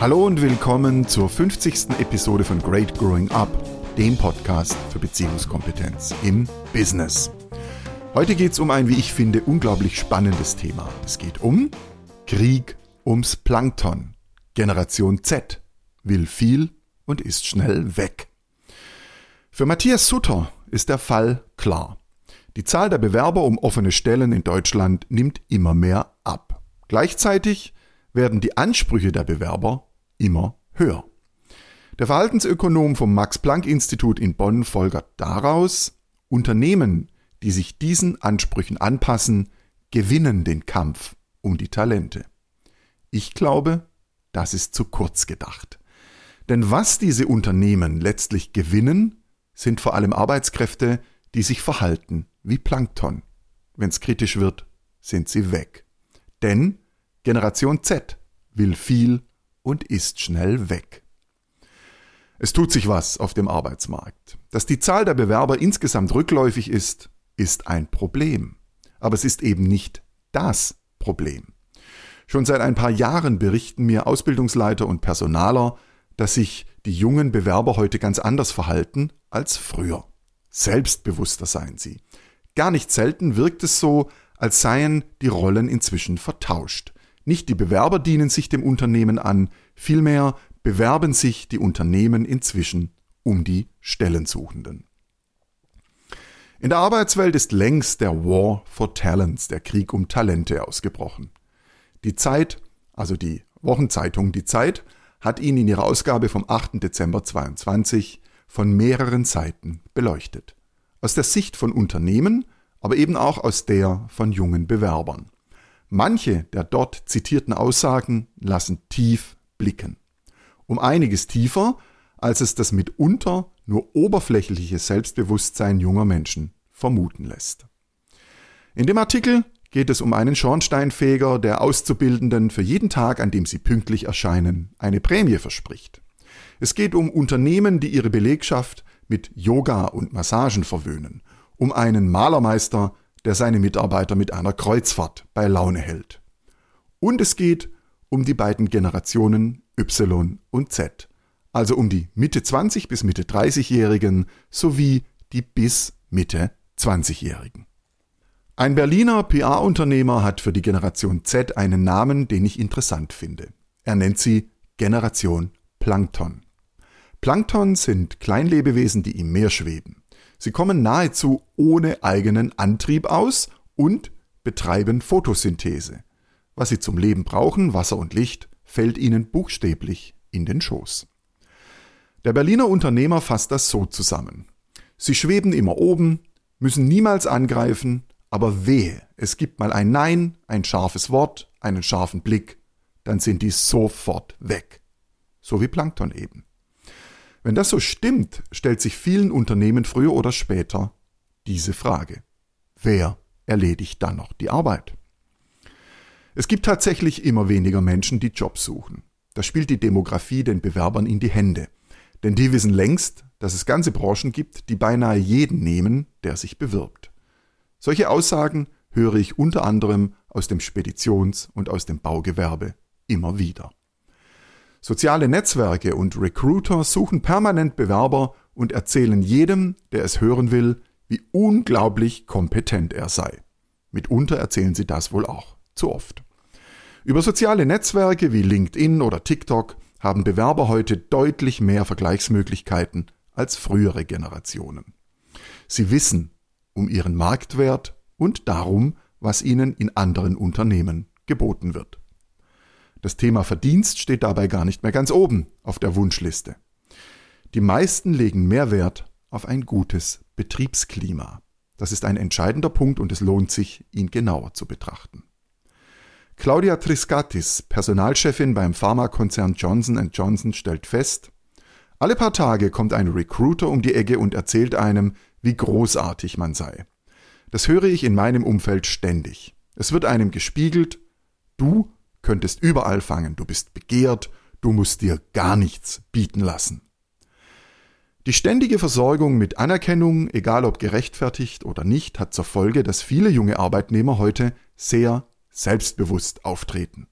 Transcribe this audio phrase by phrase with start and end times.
[0.00, 1.98] Hallo und willkommen zur 50.
[1.98, 3.48] Episode von Great Growing Up,
[3.96, 7.32] dem Podcast für Beziehungskompetenz im Business.
[8.14, 10.88] Heute geht es um ein, wie ich finde, unglaublich spannendes Thema.
[11.04, 11.72] Es geht um
[12.28, 14.14] Krieg ums Plankton.
[14.54, 15.60] Generation Z
[16.04, 16.70] will viel
[17.04, 18.28] und ist schnell weg.
[19.50, 21.98] Für Matthias Sutter ist der Fall klar.
[22.56, 26.62] Die Zahl der Bewerber um offene Stellen in Deutschland nimmt immer mehr ab.
[26.86, 27.74] Gleichzeitig
[28.12, 29.87] werden die Ansprüche der Bewerber
[30.18, 31.04] immer höher.
[31.98, 37.10] Der Verhaltensökonom vom Max-Planck-Institut in Bonn folgert daraus, Unternehmen,
[37.42, 39.48] die sich diesen Ansprüchen anpassen,
[39.90, 42.24] gewinnen den Kampf um die Talente.
[43.10, 43.88] Ich glaube,
[44.32, 45.78] das ist zu kurz gedacht.
[46.48, 49.22] Denn was diese Unternehmen letztlich gewinnen,
[49.54, 51.00] sind vor allem Arbeitskräfte,
[51.34, 53.22] die sich verhalten wie Plankton.
[53.76, 54.66] Wenn es kritisch wird,
[55.00, 55.84] sind sie weg.
[56.42, 56.78] Denn
[57.22, 58.18] Generation Z
[58.54, 59.22] will viel
[59.68, 61.02] und ist schnell weg.
[62.38, 64.38] Es tut sich was auf dem Arbeitsmarkt.
[64.50, 68.56] Dass die Zahl der Bewerber insgesamt rückläufig ist, ist ein Problem.
[68.98, 70.02] Aber es ist eben nicht
[70.32, 71.48] das Problem.
[72.26, 75.76] Schon seit ein paar Jahren berichten mir Ausbildungsleiter und Personaler,
[76.16, 80.06] dass sich die jungen Bewerber heute ganz anders verhalten als früher.
[80.48, 82.00] Selbstbewusster seien sie.
[82.54, 84.08] Gar nicht selten wirkt es so,
[84.38, 86.94] als seien die Rollen inzwischen vertauscht.
[87.28, 93.44] Nicht die Bewerber dienen sich dem Unternehmen an, vielmehr bewerben sich die Unternehmen inzwischen um
[93.44, 94.86] die Stellensuchenden.
[96.58, 101.28] In der Arbeitswelt ist längst der War for Talents, der Krieg um Talente ausgebrochen.
[102.02, 102.62] Die Zeit,
[102.94, 104.82] also die Wochenzeitung Die Zeit,
[105.20, 106.82] hat ihn in ihrer Ausgabe vom 8.
[106.82, 110.56] Dezember 22 von mehreren Seiten beleuchtet.
[111.02, 112.46] Aus der Sicht von Unternehmen,
[112.80, 115.30] aber eben auch aus der von jungen Bewerbern.
[115.90, 119.96] Manche der dort zitierten Aussagen lassen tief blicken.
[120.66, 121.78] Um einiges tiefer,
[122.18, 127.66] als es das mitunter nur oberflächliche Selbstbewusstsein junger Menschen vermuten lässt.
[128.74, 133.46] In dem Artikel geht es um einen Schornsteinfeger, der Auszubildenden für jeden Tag, an dem
[133.46, 136.00] sie pünktlich erscheinen, eine Prämie verspricht.
[136.60, 141.22] Es geht um Unternehmen, die ihre Belegschaft mit Yoga und Massagen verwöhnen,
[141.56, 142.94] um einen Malermeister,
[143.24, 146.20] der seine Mitarbeiter mit einer Kreuzfahrt bei Laune hält.
[147.00, 147.70] Und es geht
[148.08, 151.08] um die beiden Generationen Y und Z,
[151.52, 157.66] also um die Mitte 20 bis Mitte 30-Jährigen sowie die bis Mitte 20-Jährigen.
[158.56, 163.50] Ein Berliner PR-Unternehmer hat für die Generation Z einen Namen, den ich interessant finde.
[163.84, 166.42] Er nennt sie Generation Plankton.
[167.20, 169.97] Plankton sind Kleinlebewesen, die im Meer schweben.
[170.38, 174.12] Sie kommen nahezu ohne eigenen Antrieb aus und
[174.44, 176.04] betreiben Photosynthese.
[176.54, 181.06] Was sie zum Leben brauchen, Wasser und Licht, fällt ihnen buchstäblich in den Schoß.
[182.24, 184.46] Der Berliner Unternehmer fasst das so zusammen.
[184.96, 186.20] Sie schweben immer oben,
[186.58, 192.22] müssen niemals angreifen, aber wehe, es gibt mal ein Nein, ein scharfes Wort, einen scharfen
[192.22, 192.58] Blick,
[193.04, 194.80] dann sind die sofort weg.
[195.40, 196.44] So wie Plankton eben.
[197.42, 200.92] Wenn das so stimmt, stellt sich vielen Unternehmen früher oder später
[201.46, 202.22] diese Frage.
[202.80, 204.94] Wer erledigt dann noch die Arbeit?
[206.34, 209.02] Es gibt tatsächlich immer weniger Menschen, die Jobs suchen.
[209.34, 211.68] Das spielt die Demografie den Bewerbern in die Hände.
[212.22, 216.58] Denn die wissen längst, dass es ganze Branchen gibt, die beinahe jeden nehmen, der sich
[216.58, 217.12] bewirbt.
[217.78, 222.74] Solche Aussagen höre ich unter anderem aus dem Speditions- und aus dem Baugewerbe
[223.06, 223.70] immer wieder.
[224.80, 231.22] Soziale Netzwerke und Recruiter suchen permanent Bewerber und erzählen jedem, der es hören will, wie
[231.32, 233.42] unglaublich kompetent er sei.
[233.90, 236.22] Mitunter erzählen sie das wohl auch zu oft.
[237.04, 244.04] Über soziale Netzwerke wie LinkedIn oder TikTok haben Bewerber heute deutlich mehr Vergleichsmöglichkeiten als frühere
[244.04, 244.94] Generationen.
[245.66, 246.32] Sie wissen
[246.74, 251.97] um ihren Marktwert und darum, was ihnen in anderen Unternehmen geboten wird.
[253.00, 256.56] Das Thema Verdienst steht dabei gar nicht mehr ganz oben auf der Wunschliste.
[257.54, 261.40] Die meisten legen mehr Wert auf ein gutes Betriebsklima.
[261.76, 265.24] Das ist ein entscheidender Punkt und es lohnt sich, ihn genauer zu betrachten.
[266.36, 271.30] Claudia Triscatis, Personalchefin beim Pharmakonzern Johnson Johnson, stellt fest,
[272.00, 276.54] alle paar Tage kommt ein Recruiter um die Ecke und erzählt einem, wie großartig man
[276.54, 276.86] sei.
[277.50, 279.56] Das höre ich in meinem Umfeld ständig.
[279.74, 281.00] Es wird einem gespiegelt,
[281.56, 281.90] du
[282.22, 284.30] könntest überall fangen, du bist begehrt,
[284.60, 286.82] du musst dir gar nichts bieten lassen.
[288.26, 293.30] Die ständige Versorgung mit Anerkennung, egal ob gerechtfertigt oder nicht, hat zur Folge, dass viele
[293.30, 297.08] junge Arbeitnehmer heute sehr selbstbewusst auftreten.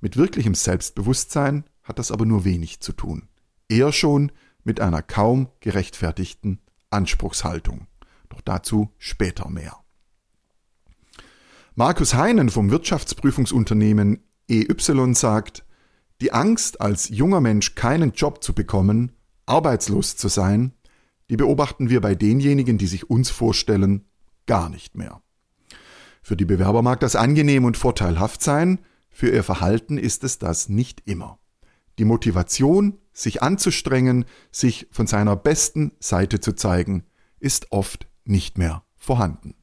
[0.00, 3.28] Mit wirklichem Selbstbewusstsein hat das aber nur wenig zu tun.
[3.68, 4.30] Eher schon
[4.64, 6.60] mit einer kaum gerechtfertigten
[6.90, 7.88] Anspruchshaltung.
[8.28, 9.81] Doch dazu später mehr.
[11.74, 15.64] Markus Heinen vom Wirtschaftsprüfungsunternehmen EY sagt,
[16.20, 19.12] die Angst, als junger Mensch keinen Job zu bekommen,
[19.46, 20.74] arbeitslos zu sein,
[21.30, 24.04] die beobachten wir bei denjenigen, die sich uns vorstellen,
[24.44, 25.22] gar nicht mehr.
[26.22, 30.68] Für die Bewerber mag das angenehm und vorteilhaft sein, für ihr Verhalten ist es das
[30.68, 31.38] nicht immer.
[31.98, 37.04] Die Motivation, sich anzustrengen, sich von seiner besten Seite zu zeigen,
[37.40, 39.54] ist oft nicht mehr vorhanden.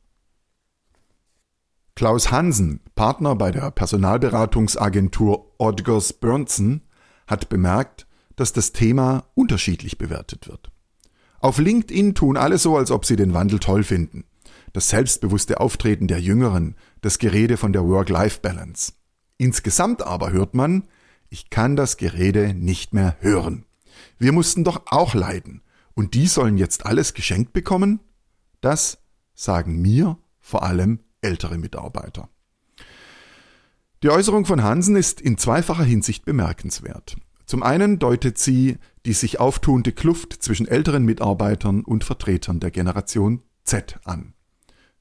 [2.00, 6.80] Klaus Hansen, Partner bei der Personalberatungsagentur Odgers Burnson,
[7.28, 8.08] hat bemerkt,
[8.38, 10.72] dass das Thema unterschiedlich bewertet wird.
[11.42, 14.24] Auf LinkedIn tun alle so, als ob sie den Wandel toll finden.
[14.72, 18.94] Das selbstbewusste Auftreten der Jüngeren, das Gerede von der Work-Life-Balance.
[19.38, 20.88] Insgesamt aber hört man,
[21.28, 23.66] ich kann das Gerede nicht mehr hören.
[24.18, 25.64] Wir mussten doch auch leiden.
[25.96, 28.00] Und die sollen jetzt alles geschenkt bekommen?
[28.62, 29.00] Das
[29.36, 32.30] sagen mir vor allem ältere Mitarbeiter.
[34.02, 37.18] Die Äußerung von Hansen ist in zweifacher Hinsicht bemerkenswert.
[37.46, 43.42] Zum einen deutet sie die sich auftuende Kluft zwischen älteren Mitarbeitern und Vertretern der Generation
[43.64, 44.34] Z an.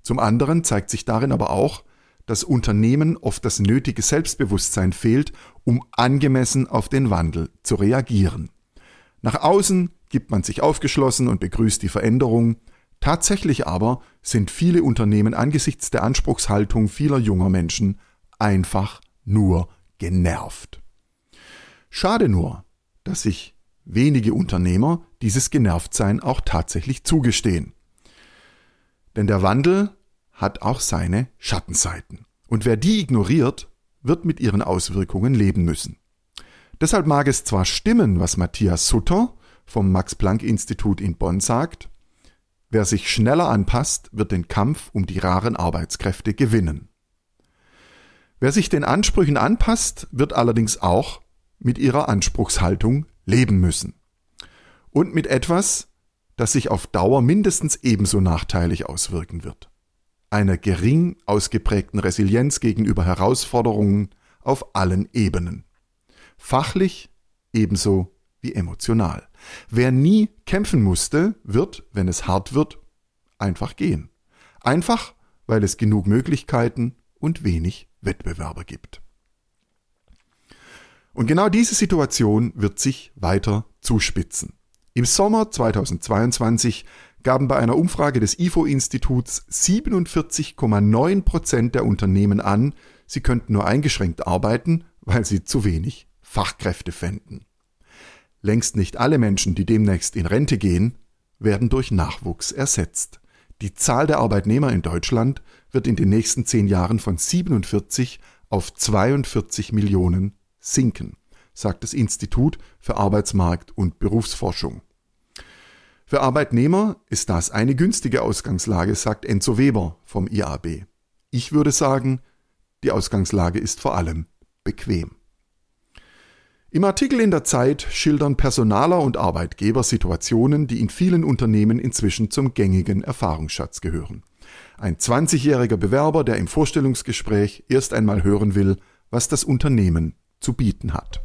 [0.03, 1.85] Zum anderen zeigt sich darin aber auch,
[2.27, 5.33] dass Unternehmen oft das nötige Selbstbewusstsein fehlt,
[5.65, 8.51] um angemessen auf den Wandel zu reagieren.
[9.23, 12.57] Nach außen gibt man sich aufgeschlossen und begrüßt die Veränderung,
[13.01, 17.99] tatsächlich aber sind viele Unternehmen angesichts der Anspruchshaltung vieler junger Menschen
[18.39, 19.69] einfach nur
[19.99, 20.81] genervt.
[21.91, 22.65] Schade nur,
[23.05, 23.55] dass sich
[23.85, 27.73] wenige Unternehmer dieses Genervtsein auch tatsächlich zugestehen.
[29.17, 29.91] Denn der Wandel
[30.33, 32.27] hat auch seine Schattenseiten.
[32.47, 33.69] Und wer die ignoriert,
[34.03, 35.97] wird mit ihren Auswirkungen leben müssen.
[36.81, 39.35] Deshalb mag es zwar stimmen, was Matthias Sutter
[39.67, 41.89] vom Max Planck Institut in Bonn sagt,
[42.71, 46.89] wer sich schneller anpasst, wird den Kampf um die raren Arbeitskräfte gewinnen.
[48.41, 51.21] Wer sich den Ansprüchen anpasst, wird allerdings auch
[51.59, 53.95] mit ihrer Anspruchshaltung leben müssen.
[54.91, 55.89] Und mit etwas,
[56.37, 59.71] das sich auf Dauer mindestens ebenso nachteilig auswirken wird
[60.31, 64.11] einer gering ausgeprägten Resilienz gegenüber Herausforderungen
[64.41, 65.65] auf allen Ebenen.
[66.37, 67.11] Fachlich
[67.53, 69.28] ebenso wie emotional.
[69.71, 72.79] Wer nie kämpfen musste, wird, wenn es hart wird,
[73.39, 74.11] einfach gehen.
[74.61, 75.15] Einfach,
[75.47, 79.03] weil es genug Möglichkeiten und wenig Wettbewerber gibt.
[81.13, 84.53] Und genau diese Situation wird sich weiter zuspitzen.
[84.95, 86.85] Im Sommer 2022
[87.23, 92.75] gaben bei einer Umfrage des IFO-Instituts 47,9 Prozent der Unternehmen an,
[93.07, 97.45] sie könnten nur eingeschränkt arbeiten, weil sie zu wenig Fachkräfte fänden.
[98.41, 100.97] Längst nicht alle Menschen, die demnächst in Rente gehen,
[101.39, 103.21] werden durch Nachwuchs ersetzt.
[103.61, 108.73] Die Zahl der Arbeitnehmer in Deutschland wird in den nächsten zehn Jahren von 47 auf
[108.73, 111.17] 42 Millionen sinken,
[111.53, 114.83] sagt das Institut für Arbeitsmarkt und Berufsforschung.
[116.07, 120.87] Für Arbeitnehmer ist das eine günstige Ausgangslage, sagt Enzo Weber vom IAB.
[121.31, 122.23] Ich würde sagen,
[122.83, 124.27] die Ausgangslage ist vor allem
[124.65, 125.18] bequem.
[126.71, 132.31] Im Artikel in der Zeit schildern Personaler und Arbeitgeber Situationen, die in vielen Unternehmen inzwischen
[132.31, 134.23] zum gängigen Erfahrungsschatz gehören.
[134.77, 138.77] Ein 20-jähriger Bewerber, der im Vorstellungsgespräch erst einmal hören will,
[139.11, 141.23] was das Unternehmen zu bieten hat.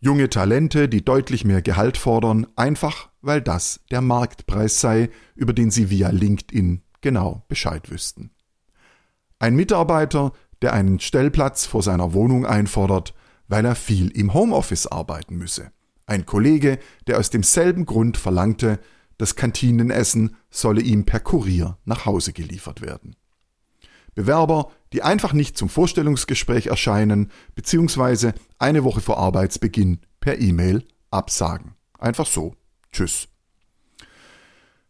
[0.00, 5.70] Junge Talente, die deutlich mehr Gehalt fordern, einfach weil das der Marktpreis sei, über den
[5.70, 8.32] sie via LinkedIn genau Bescheid wüssten.
[9.38, 13.14] Ein Mitarbeiter, der einen Stellplatz vor seiner Wohnung einfordert,
[13.54, 15.70] weil er viel im Homeoffice arbeiten müsse.
[16.06, 18.80] Ein Kollege, der aus demselben Grund verlangte,
[19.16, 23.14] das Kantinenessen solle ihm per Kurier nach Hause geliefert werden.
[24.16, 28.32] Bewerber, die einfach nicht zum Vorstellungsgespräch erscheinen bzw.
[28.58, 30.82] eine Woche vor Arbeitsbeginn per E-Mail
[31.12, 31.76] absagen.
[31.96, 32.56] Einfach so.
[32.90, 33.28] Tschüss.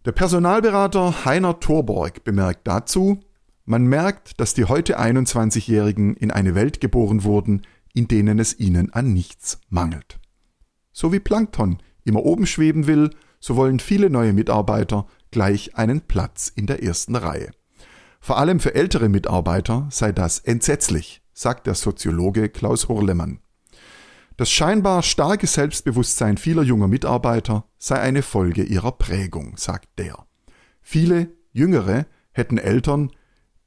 [0.07, 3.21] Der Personalberater Heiner Thorborg bemerkt dazu,
[3.67, 7.63] man merkt, dass die heute 21-Jährigen in eine Welt geboren wurden,
[7.95, 10.19] in denen es ihnen an nichts mangelt.
[10.93, 13.11] So wie Plankton immer oben schweben will,
[13.41, 17.51] so wollen viele neue Mitarbeiter gleich einen Platz in der ersten Reihe.
[18.21, 23.41] Vor allem für ältere Mitarbeiter sei das entsetzlich, sagt der Soziologe Klaus Horlemann.
[24.37, 30.27] Das scheinbar starke Selbstbewusstsein vieler junger Mitarbeiter sei eine Folge ihrer Prägung, sagt der.
[30.81, 33.13] Viele Jüngere hätten Eltern,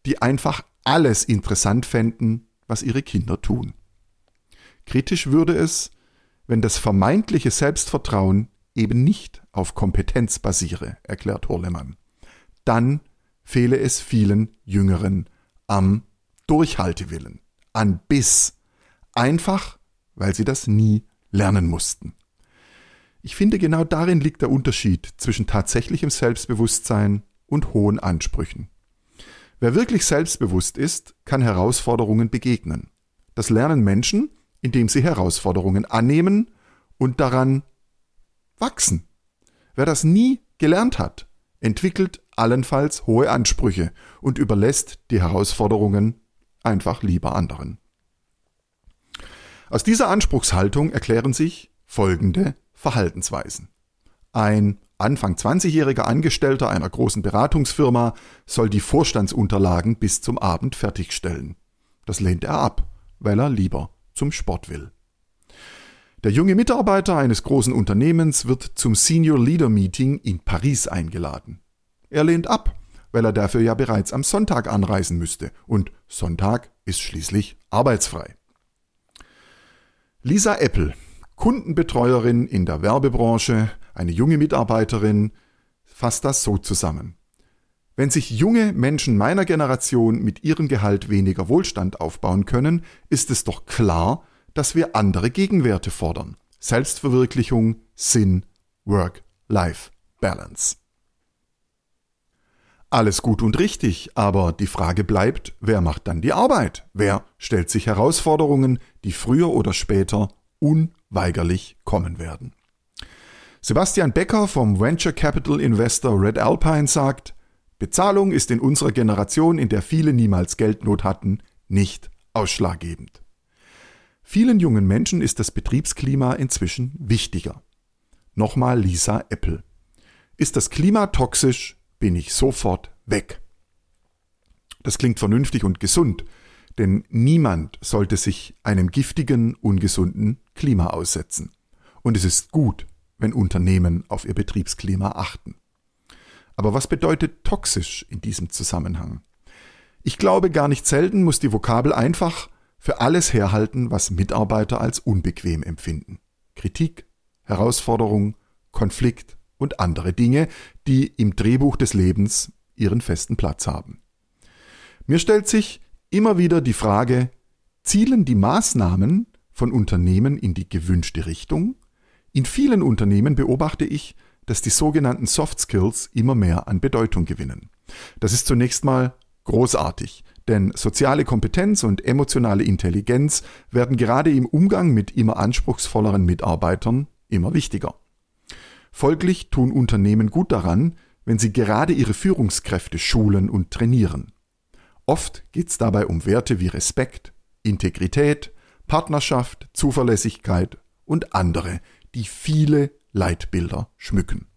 [0.05, 3.73] die einfach alles interessant fänden, was ihre Kinder tun.
[4.87, 5.91] Kritisch würde es,
[6.47, 11.97] wenn das vermeintliche Selbstvertrauen eben nicht auf Kompetenz basiere, erklärt Horlemann.
[12.63, 13.01] Dann
[13.43, 15.29] fehle es vielen Jüngeren
[15.67, 16.03] am
[16.47, 17.41] Durchhaltewillen,
[17.73, 18.57] an Biss,
[19.13, 19.77] einfach
[20.15, 22.15] weil sie das nie lernen mussten.
[23.21, 28.69] Ich finde, genau darin liegt der Unterschied zwischen tatsächlichem Selbstbewusstsein und hohen Ansprüchen.
[29.59, 32.89] Wer wirklich selbstbewusst ist, kann Herausforderungen begegnen.
[33.35, 34.29] Das lernen Menschen,
[34.67, 36.51] indem sie Herausforderungen annehmen
[36.97, 37.63] und daran
[38.57, 39.07] wachsen.
[39.75, 41.29] Wer das nie gelernt hat,
[41.61, 46.19] entwickelt allenfalls hohe Ansprüche und überlässt die Herausforderungen
[46.63, 47.79] einfach lieber anderen.
[49.69, 53.69] Aus dieser Anspruchshaltung erklären sich folgende Verhaltensweisen.
[54.33, 61.55] Ein Anfang 20-jähriger Angestellter einer großen Beratungsfirma soll die Vorstandsunterlagen bis zum Abend fertigstellen.
[62.05, 64.91] Das lehnt er ab, weil er lieber zum Sport will.
[66.23, 71.61] Der junge Mitarbeiter eines großen Unternehmens wird zum Senior Leader Meeting in Paris eingeladen.
[72.09, 72.75] Er lehnt ab,
[73.11, 78.35] weil er dafür ja bereits am Sonntag anreisen müsste und Sonntag ist schließlich arbeitsfrei.
[80.23, 80.93] Lisa Apple,
[81.35, 85.31] Kundenbetreuerin in der Werbebranche, eine junge Mitarbeiterin,
[85.83, 87.15] fasst das so zusammen.
[87.97, 93.43] Wenn sich junge Menschen meiner Generation mit ihrem Gehalt weniger Wohlstand aufbauen können, ist es
[93.43, 94.23] doch klar,
[94.53, 96.37] dass wir andere Gegenwerte fordern.
[96.59, 98.45] Selbstverwirklichung, Sinn,
[98.85, 99.89] Work, Life,
[100.21, 100.75] Balance.
[102.91, 106.87] Alles gut und richtig, aber die Frage bleibt, wer macht dann die Arbeit?
[106.93, 112.53] Wer stellt sich Herausforderungen, die früher oder später unweigerlich kommen werden?
[113.61, 117.33] Sebastian Becker vom Venture Capital Investor Red Alpine sagt,
[117.79, 123.21] Bezahlung ist in unserer Generation, in der viele niemals Geldnot hatten, nicht ausschlaggebend.
[124.23, 127.63] Vielen jungen Menschen ist das Betriebsklima inzwischen wichtiger.
[128.35, 129.63] Nochmal Lisa Apple.
[130.37, 133.41] Ist das Klima toxisch, bin ich sofort weg.
[134.83, 136.25] Das klingt vernünftig und gesund,
[136.77, 141.51] denn niemand sollte sich einem giftigen, ungesunden Klima aussetzen.
[142.03, 142.85] Und es ist gut,
[143.17, 145.55] wenn Unternehmen auf ihr Betriebsklima achten.
[146.57, 149.21] Aber was bedeutet toxisch in diesem Zusammenhang?
[150.03, 152.49] Ich glaube, gar nicht selten muss die Vokabel einfach
[152.79, 156.19] für alles herhalten, was Mitarbeiter als unbequem empfinden.
[156.55, 157.05] Kritik,
[157.43, 158.35] Herausforderung,
[158.71, 160.47] Konflikt und andere Dinge,
[160.87, 164.01] die im Drehbuch des Lebens ihren festen Platz haben.
[165.05, 167.29] Mir stellt sich immer wieder die Frage,
[167.83, 171.75] zielen die Maßnahmen von Unternehmen in die gewünschte Richtung?
[172.33, 174.15] In vielen Unternehmen beobachte ich,
[174.47, 177.69] dass die sogenannten Soft Skills immer mehr an Bedeutung gewinnen.
[178.19, 179.13] Das ist zunächst mal
[179.43, 187.07] großartig, denn soziale Kompetenz und emotionale Intelligenz werden gerade im Umgang mit immer anspruchsvolleren Mitarbeitern
[187.29, 187.95] immer wichtiger.
[188.91, 194.31] Folglich tun Unternehmen gut daran, wenn sie gerade ihre Führungskräfte schulen und trainieren.
[195.05, 198.53] Oft geht es dabei um Werte wie Respekt, Integrität,
[198.87, 201.81] Partnerschaft, Zuverlässigkeit und andere,
[202.15, 204.47] die viele Leitbilder schmücken.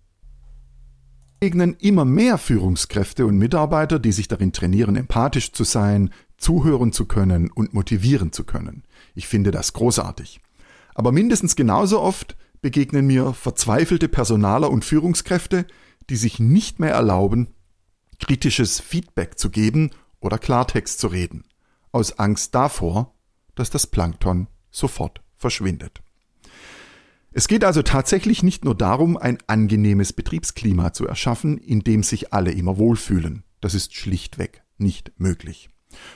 [1.40, 7.06] Begegnen immer mehr Führungskräfte und Mitarbeiter, die sich darin trainieren, empathisch zu sein, zuhören zu
[7.06, 8.84] können und motivieren zu können.
[9.14, 10.40] Ich finde das großartig.
[10.94, 15.66] Aber mindestens genauso oft begegnen mir verzweifelte Personaler und Führungskräfte,
[16.10, 17.48] die sich nicht mehr erlauben,
[18.18, 19.90] kritisches Feedback zu geben
[20.20, 21.44] oder Klartext zu reden,
[21.90, 23.14] aus Angst davor,
[23.54, 26.02] dass das Plankton sofort verschwindet.
[27.32, 32.32] Es geht also tatsächlich nicht nur darum, ein angenehmes Betriebsklima zu erschaffen, in dem sich
[32.32, 33.44] alle immer wohlfühlen.
[33.60, 35.70] Das ist schlichtweg nicht möglich.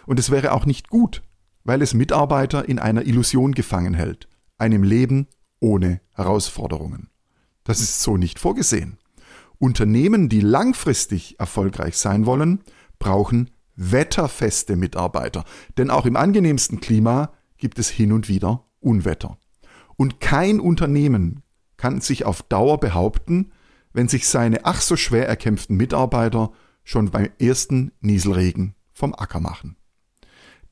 [0.06, 1.23] Und es wäre auch nicht gut,
[1.62, 4.28] weil es Mitarbeiter in einer Illusion gefangen hält,
[4.59, 5.28] einem Leben
[5.61, 7.11] ohne Herausforderungen.
[7.62, 8.99] Das ist so nicht vorgesehen.
[9.59, 12.62] Unternehmen, die langfristig erfolgreich sein wollen,
[12.99, 15.44] brauchen wetterfeste Mitarbeiter,
[15.78, 19.38] denn auch im angenehmsten Klima gibt es hin und wieder Unwetter.
[19.96, 21.42] Und kein Unternehmen
[21.76, 23.52] kann sich auf Dauer behaupten,
[23.92, 29.76] wenn sich seine ach so schwer erkämpften Mitarbeiter schon beim ersten Nieselregen vom Acker machen.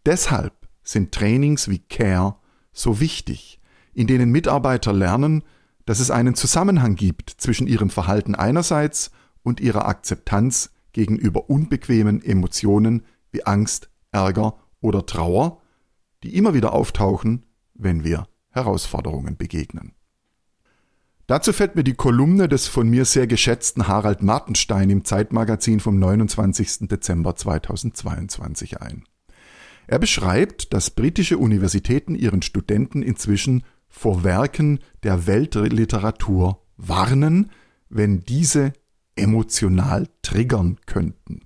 [0.04, 2.36] Deshalb sind Trainings wie Care
[2.72, 3.60] so wichtig,
[3.94, 5.44] in denen Mitarbeiter lernen,
[5.84, 9.10] dass es einen Zusammenhang gibt zwischen ihrem Verhalten einerseits
[9.42, 15.60] und ihrer Akzeptanz gegenüber unbequemen Emotionen wie Angst, Ärger oder Trauer,
[16.22, 19.92] die immer wieder auftauchen, wenn wir Herausforderungen begegnen.
[21.26, 25.98] Dazu fällt mir die Kolumne des von mir sehr geschätzten Harald Martenstein im Zeitmagazin vom
[25.98, 26.88] 29.
[26.88, 29.04] Dezember 2022 ein.
[29.86, 37.50] Er beschreibt, dass britische Universitäten ihren Studenten inzwischen vor Werken der Weltliteratur warnen,
[37.88, 38.72] wenn diese
[39.16, 41.40] emotional triggern könnten.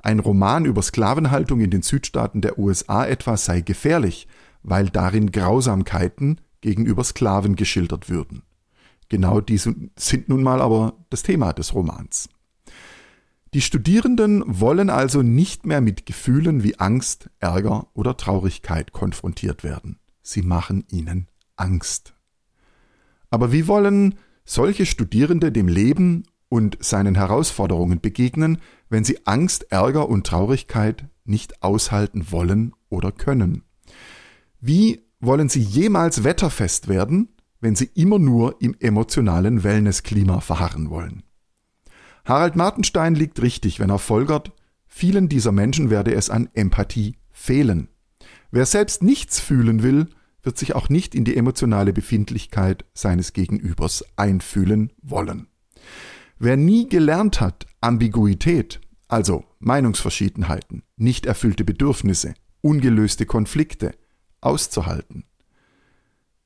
[0.00, 4.28] Ein Roman über Sklavenhaltung in den Südstaaten der USA etwa sei gefährlich,
[4.66, 8.42] weil darin Grausamkeiten gegenüber Sklaven geschildert würden.
[9.08, 12.28] Genau diese sind nun mal aber das Thema des Romans.
[13.54, 20.00] Die Studierenden wollen also nicht mehr mit Gefühlen wie Angst, Ärger oder Traurigkeit konfrontiert werden.
[20.20, 22.14] Sie machen ihnen Angst.
[23.30, 28.58] Aber wie wollen solche Studierende dem Leben und seinen Herausforderungen begegnen,
[28.88, 33.62] wenn sie Angst, Ärger und Traurigkeit nicht aushalten wollen oder können?
[34.60, 37.28] Wie wollen sie jemals wetterfest werden,
[37.60, 41.22] wenn sie immer nur im emotionalen Wellnessklima verharren wollen?
[42.24, 44.52] Harald Martenstein liegt richtig, wenn er folgert,
[44.86, 47.88] vielen dieser Menschen werde es an Empathie fehlen.
[48.50, 50.08] Wer selbst nichts fühlen will,
[50.42, 55.48] wird sich auch nicht in die emotionale Befindlichkeit seines Gegenübers einfühlen wollen.
[56.38, 63.92] Wer nie gelernt hat, Ambiguität, also Meinungsverschiedenheiten, nicht erfüllte Bedürfnisse, ungelöste Konflikte
[64.40, 65.24] auszuhalten,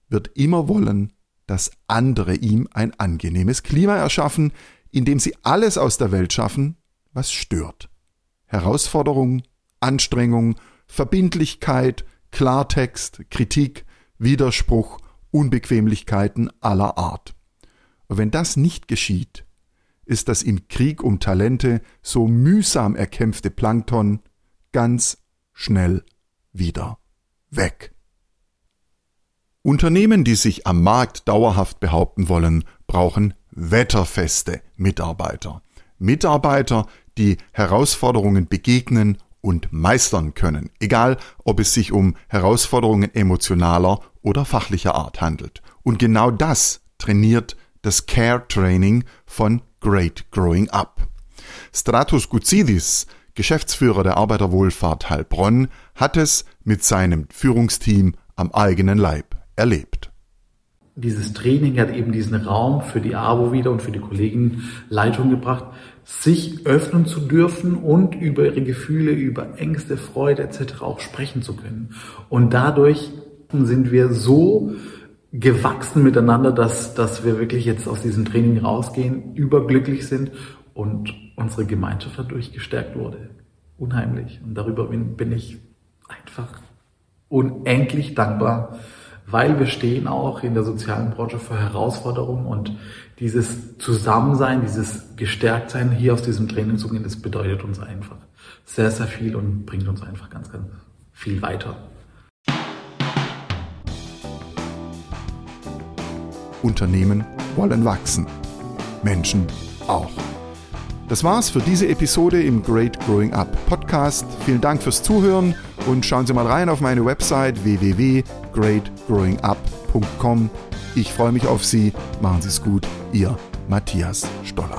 [0.08, 1.12] wird immer wollen,
[1.46, 4.52] dass andere ihm ein angenehmes Klima erschaffen,
[4.90, 6.76] indem sie alles aus der Welt schaffen,
[7.12, 7.88] was stört.
[8.46, 9.42] Herausforderung,
[9.80, 10.56] Anstrengung,
[10.86, 13.84] Verbindlichkeit, Klartext, Kritik,
[14.18, 14.98] Widerspruch,
[15.30, 17.34] Unbequemlichkeiten aller Art.
[18.08, 19.44] Und wenn das nicht geschieht,
[20.04, 24.20] ist das im Krieg um Talente so mühsam erkämpfte Plankton
[24.72, 25.18] ganz
[25.52, 26.04] schnell
[26.52, 27.00] wieder
[27.50, 27.92] weg.
[29.62, 35.62] Unternehmen, die sich am Markt dauerhaft behaupten wollen, brauchen wetterfeste Mitarbeiter.
[35.98, 36.86] Mitarbeiter,
[37.18, 44.94] die Herausforderungen begegnen und meistern können, egal ob es sich um Herausforderungen emotionaler oder fachlicher
[44.94, 45.62] Art handelt.
[45.82, 51.08] Und genau das trainiert das Care Training von Great Growing Up.
[51.74, 60.10] Stratus Guzidis, Geschäftsführer der Arbeiterwohlfahrt Heilbronn, hat es mit seinem Führungsteam am eigenen Leib erlebt
[61.00, 65.66] dieses Training hat eben diesen Raum für die AWO wieder und für die Kollegenleitung gebracht,
[66.04, 70.82] sich öffnen zu dürfen und über ihre Gefühle, über Ängste, Freude etc.
[70.82, 71.94] auch sprechen zu können.
[72.28, 73.10] Und dadurch
[73.52, 74.72] sind wir so
[75.32, 80.32] gewachsen miteinander, dass, dass wir wirklich jetzt aus diesem Training rausgehen, überglücklich sind
[80.80, 83.30] und unsere Gemeinschaft dadurch gestärkt wurde.
[83.78, 84.40] Unheimlich.
[84.42, 85.58] Und darüber bin, bin ich
[86.08, 86.60] einfach
[87.28, 88.78] unendlich dankbar
[89.30, 92.76] weil wir stehen auch in der sozialen Branche vor Herausforderungen und
[93.18, 98.16] dieses Zusammensein, dieses Gestärktsein hier aus diesem Training zu gehen, das bedeutet uns einfach
[98.64, 100.66] sehr, sehr viel und bringt uns einfach ganz, ganz
[101.12, 101.76] viel weiter.
[106.62, 107.24] Unternehmen
[107.56, 108.26] wollen wachsen.
[109.02, 109.46] Menschen
[109.86, 110.10] auch.
[111.10, 114.24] Das war's für diese Episode im Great Growing Up Podcast.
[114.46, 115.56] Vielen Dank fürs Zuhören
[115.88, 120.50] und schauen Sie mal rein auf meine Website www.greatgrowingup.com.
[120.94, 121.92] Ich freue mich auf Sie.
[122.22, 122.86] Machen Sie es gut.
[123.12, 123.36] Ihr
[123.68, 124.78] Matthias Stoller.